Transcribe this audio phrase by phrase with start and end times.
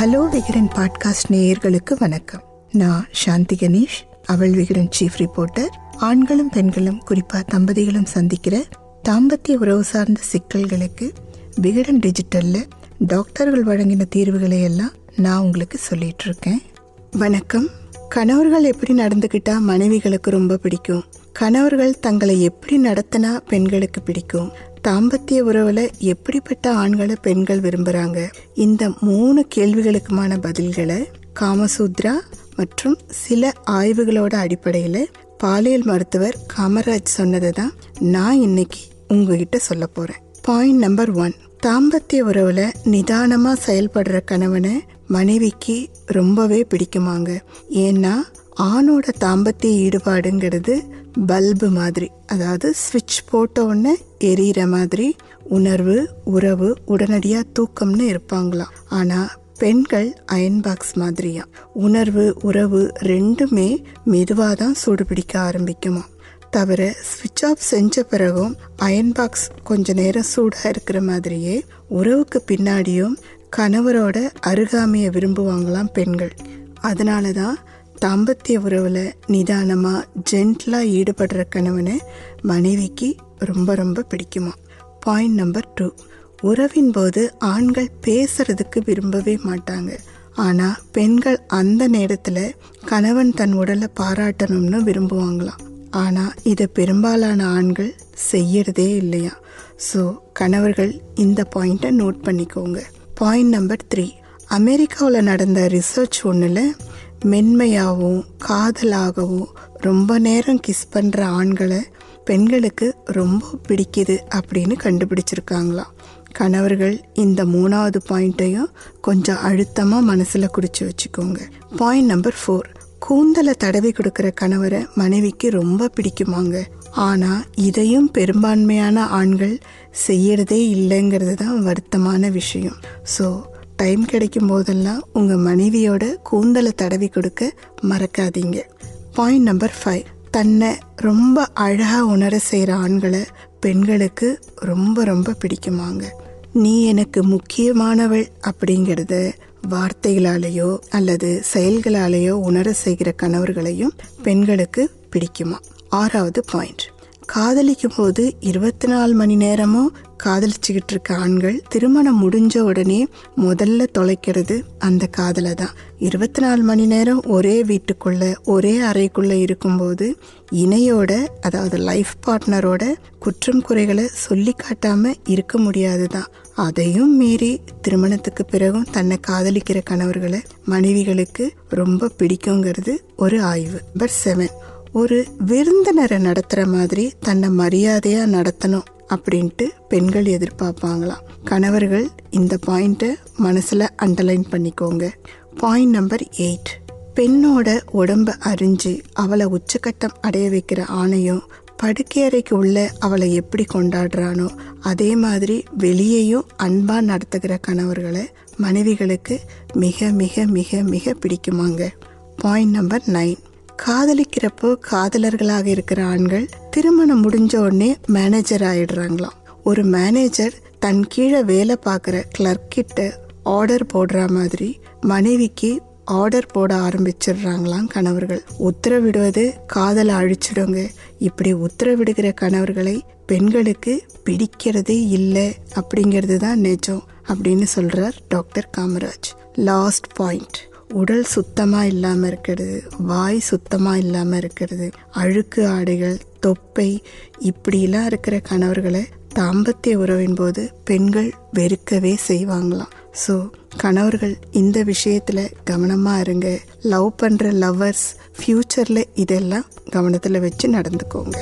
[0.00, 2.42] Hello Vikatan podcast நேயர்களுக்கு வணக்கம்.
[2.72, 8.64] நான் சாந்தி கணேஷ் அவள் விகடன் சீஃப் ரிப்போர்ட்டர் ஆண்களும் பெண்களும் குறிப்பா தம்பதிகளும் சந்திக்கிற
[9.08, 11.10] தாம்பத்திய உறவு சார்ந்த சிக்கல்களுக்கு
[11.56, 12.62] விகடன் டிஜிட்டல்ல
[12.98, 16.62] டாக்டர்கள் வழங்கின தீர்வுகளை எல்லாம் நான் உங்களுக்கு சொல்லிட்டு இருக்கேன்.
[17.10, 17.68] வணக்கம்.
[18.08, 21.04] கணவர்கள் எப்படி நடந்துக்கிட்டால் மனைவிகளுக்கு ரொம்ப பிடிக்கும்?
[21.32, 24.52] கணவர்கள் தங்களை எப்படி நடத்தினா பெண்களுக்கு பிடிக்கும்?
[24.88, 28.28] தாம்பத்திய உறவுல எப்படிப்பட்ட ஆண்களை பெண்கள் விரும்புறாங்க?
[28.54, 31.04] இந்த மூணு கேள்விகளுக்குமான பதில்களை
[31.40, 32.12] காமசூத்ரா
[32.56, 40.16] மற்றும் சில ஆய்வுகளோட அடிப்படையில் பாலியல் மருத்துவர் காமராஜ் சொன்னதை தான் நான் இன்னைக்கு உங்ககிட்ட சொல்ல போறேன்.
[40.42, 41.34] பாயிண்ட் நம்பர் ஒன்
[41.66, 47.40] தாம்பத்திய உறவுல நிதானமா செயல்படுற கணவனை மனைவிக்கு ரொம்பவே பிடிக்குமாங்க.
[47.70, 48.14] ஏன்னா
[48.60, 50.74] ஆணோட தாம்பத்திய ஈடுபாடுங்கிறது
[51.26, 58.74] பல்பு மாதிரி அதாவது ஸ்விட்ச் போட்ட உடனே எரியிற மாதிரி உணர்வு உறவு உடனடியாக தூக்கம்னு இருப்பாங்களாம்.
[58.88, 61.44] ஆனால் பெண்கள் அயன் பாக்ஸ் மாதிரியா?
[61.72, 66.04] உணர்வு உறவு ரெண்டுமே மெதுவாக தான் சூடு பிடிக்க ஆரம்பிக்குமா
[66.50, 73.14] தவிர ஸ்விட்ச் ஆஃப் செஞ்ச பிறகும் அயன் பாக்ஸ் கொஞ்ச நேரம் சூடாக இருக்கிற மாதிரியே உறவுக்கு பின்னாடியும்
[73.56, 76.34] கணவரோட அருகாமையை விரும்புவாங்களாம் பெண்கள்.
[76.80, 77.58] அதனால தான்
[78.02, 81.96] தாம்பத்திய உறவில் நிதானமாக ஜென்ட்லாக ஈடுபடுற கணவனை
[82.50, 83.08] மனைவிக்கு
[83.50, 84.52] ரொம்ப ரொம்ப பிடிக்குமா?
[85.00, 85.86] பாயிண்ட் நம்பர் டூ
[86.40, 89.90] உறவின் போது ஆண்கள் பேசுறதுக்கு விரும்பவே மாட்டாங்க.
[90.46, 92.44] ஆனால் பெண்கள் அந்த நேரத்தில்
[92.84, 95.62] கணவன் தன் உடலை பாராட்டணும்னு விரும்புவாங்களாம்.
[96.04, 97.92] ஆனால் இதை பெரும்பாலான ஆண்கள்
[98.30, 99.34] செய்யறதே இல்லையா?
[99.88, 100.02] ஸோ
[100.40, 100.92] கணவர்கள்
[101.26, 102.80] இந்த பாயிண்ட்டை நோட் பண்ணிக்கோங்க.
[103.14, 104.08] பாயிண்ட் நம்பர் த்ரீ
[104.58, 106.64] அமெரிக்காவில் நடந்த ரிசர்ச் ஒன்றில்
[107.24, 111.80] மென்மையாகவும் காதலாகவும் ரொம்ப நேரம் கிஸ் பண்ணுற ஆண்களை
[112.24, 115.94] பெண்களுக்கு ரொம்ப பிடிக்குது அப்படின்னு கண்டுபிடிச்சிருக்காங்களாம்
[116.32, 118.70] கணவர்கள் இந்த மூணாவது பாயிண்ட்டையும்
[119.00, 121.40] கொஞ்சம் அழுத்தமாக மனசில் குறித்து வச்சுக்கோங்க.
[121.76, 126.56] பாயிண்ட் நம்பர் ஃபோர் கூந்தலை தடவி கொடுக்குற கணவரை மனைவிக்கு ரொம்ப பிடிக்குமாங்க.
[127.08, 129.56] ஆனால் இதையும் பெரும்பான்மையான ஆண்கள்
[130.06, 132.78] செய்யறதே இல்லைங்கிறது தான் வருத்தமான விஷயம்.
[133.18, 133.26] ஸோ
[133.82, 137.52] டைம் கிடைக்கும் போதெல்லாம் உங்கள் மனைவியோட கூந்தலை தடவி கொடுக்க
[137.88, 138.58] மறக்காதீங்க.
[139.14, 143.22] பாயிண்ட் நம்பர் ஃபைவ் தன்னை ரொம்ப அழகாக உணர செய்கிற ஆண்களை
[143.60, 144.28] பெண்களுக்கு
[144.70, 146.04] ரொம்ப ரொம்ப பிடிக்குமாங்க.
[146.52, 149.14] நீ எனக்கு முக்கியமானவள் அப்படிங்கிறத
[149.70, 154.82] வார்த்தைகளாலேயோ அல்லது செயல்களாலேயோ உணர செய்கிற கணவர்களையும் பெண்களுக்கு
[155.12, 155.58] பிடிக்குமா?
[155.88, 156.84] ஆறாவது பாயிண்ட்
[157.26, 159.92] காதலிக்கும் போது இருபத்தி நாலு மணி நேரமும்
[160.24, 163.06] காதலிச்சுக்கிட்டு இருக்க ஆண்கள் திருமணம் முடிஞ்ச உடனே
[163.36, 170.06] முதல்ல தொலைக்கிறது அந்த காதலை தான் இருபத்தி நாலு மணி நேரம் ஒரே வீட்டுக்குள்ள ஒரே அறைக்குள்ள இருக்கும்போது
[170.52, 172.84] இணையோட அதாவது லைஃப் பார்ட்னரோட
[173.18, 180.40] குற்றம் குறைகளை சொல்லி காட்டாம இருக்க முடியாது தான் அதையும் மீறி திருமணத்துக்கு பிறகும் தன்னை காதலிக்கிற கணவர்களை
[180.70, 183.80] மனைவிகளுக்கு ரொம்ப பிடிக்குங்கிறது ஒரு ஆய்வு.
[183.98, 184.54] பட் செவன்
[184.92, 188.88] ஒரு விருந்தினரை நடத்துகிற மாதிரி தன்னை மரியாதையாக நடத்தணும்.
[189.14, 191.24] அப்படின்ட்டு பெண்கள் எதிர்பார்ப்பாங்களாம்.
[191.44, 195.08] கணவர்கள் இந்த பாயிண்ட்டை மனசில் அண்டர்லைன் பண்ணிக்கோங்க.
[195.56, 196.70] பாயிண்ட் நம்பர் எயிட்
[197.14, 201.42] பெண்ணோட உடம்ப அறிஞ்சு அவளை உச்சக்கட்டம் அடைய வைக்கிற ஆணையும்
[201.82, 204.48] படுக்கையறைக்கு உள்ள அவளை எப்படி கொண்டாடுறானோ
[204.80, 208.24] அதே மாதிரி வெளியேயும் அன்பா நடத்துகிற கணவர்களை
[208.60, 209.36] மனைவிகளுக்கு
[209.74, 211.82] மிக மிக மிக மிக பிடிக்குமாங்க.
[212.36, 213.40] பாயிண்ட் நம்பர் நைன்
[213.82, 219.38] காதலிக்கிறப்போ காதலர்களாக இருக்கிற ஆண்கள் திருமணம் முடிஞ்ச உடனே மேனேஜர் ஆயிடுறாங்களாம்.
[219.64, 222.98] ஒரு மேனேஜர் தன் கீழே வேலை பார்க்குற கிளர்க் கிட்ட
[223.42, 225.70] ஆர்டர் போடுற மாதிரி மனைவிக்கு
[226.04, 228.42] ஆர்டர் போட ஆரம்பிச்சிடுறாங்களாம் கணவர்கள்.
[228.58, 230.88] உத்தரவிடுவது காதலை அழிச்சிடுங்க.
[231.18, 235.46] இப்படி உத்தரவிடுகிற கணவர்களை பெண்களுக்கு பிடிக்கிறதே இல்லை
[235.80, 239.30] அப்படிங்கிறது தான் நிஜம் அப்படின்னு சொல்கிறார் டாக்டர் காமராஜ்.
[239.54, 240.58] லாஸ்ட் பாயிண்ட்
[241.00, 242.76] உடல் சுத்தமாக இல்லாமல் இருக்கிறது
[243.10, 244.86] வாய் சுத்தமாக இல்லாமல் இருக்கிறது
[245.22, 246.88] அழுக்கு ஆடைகள் தொப்பை
[247.50, 249.02] இப்படிலாம் இருக்கிற கணவர்களை
[249.38, 252.92] தாம்பத்திய உறவின் போது பெண்கள் வெறுக்கவே செய்வாங்களாம்.
[253.22, 253.34] ஸோ
[253.76, 256.48] கணவர்கள் இந்த விஷயத்தில் கவனமாக இருங்க.
[256.92, 258.06] லவ் பண்ணுற லவ்வர்ஸ்
[258.38, 261.38] ஃப்யூச்சரில் இதெல்லாம் கவனத்தில் வச்சு நடந்துக்கோங்க.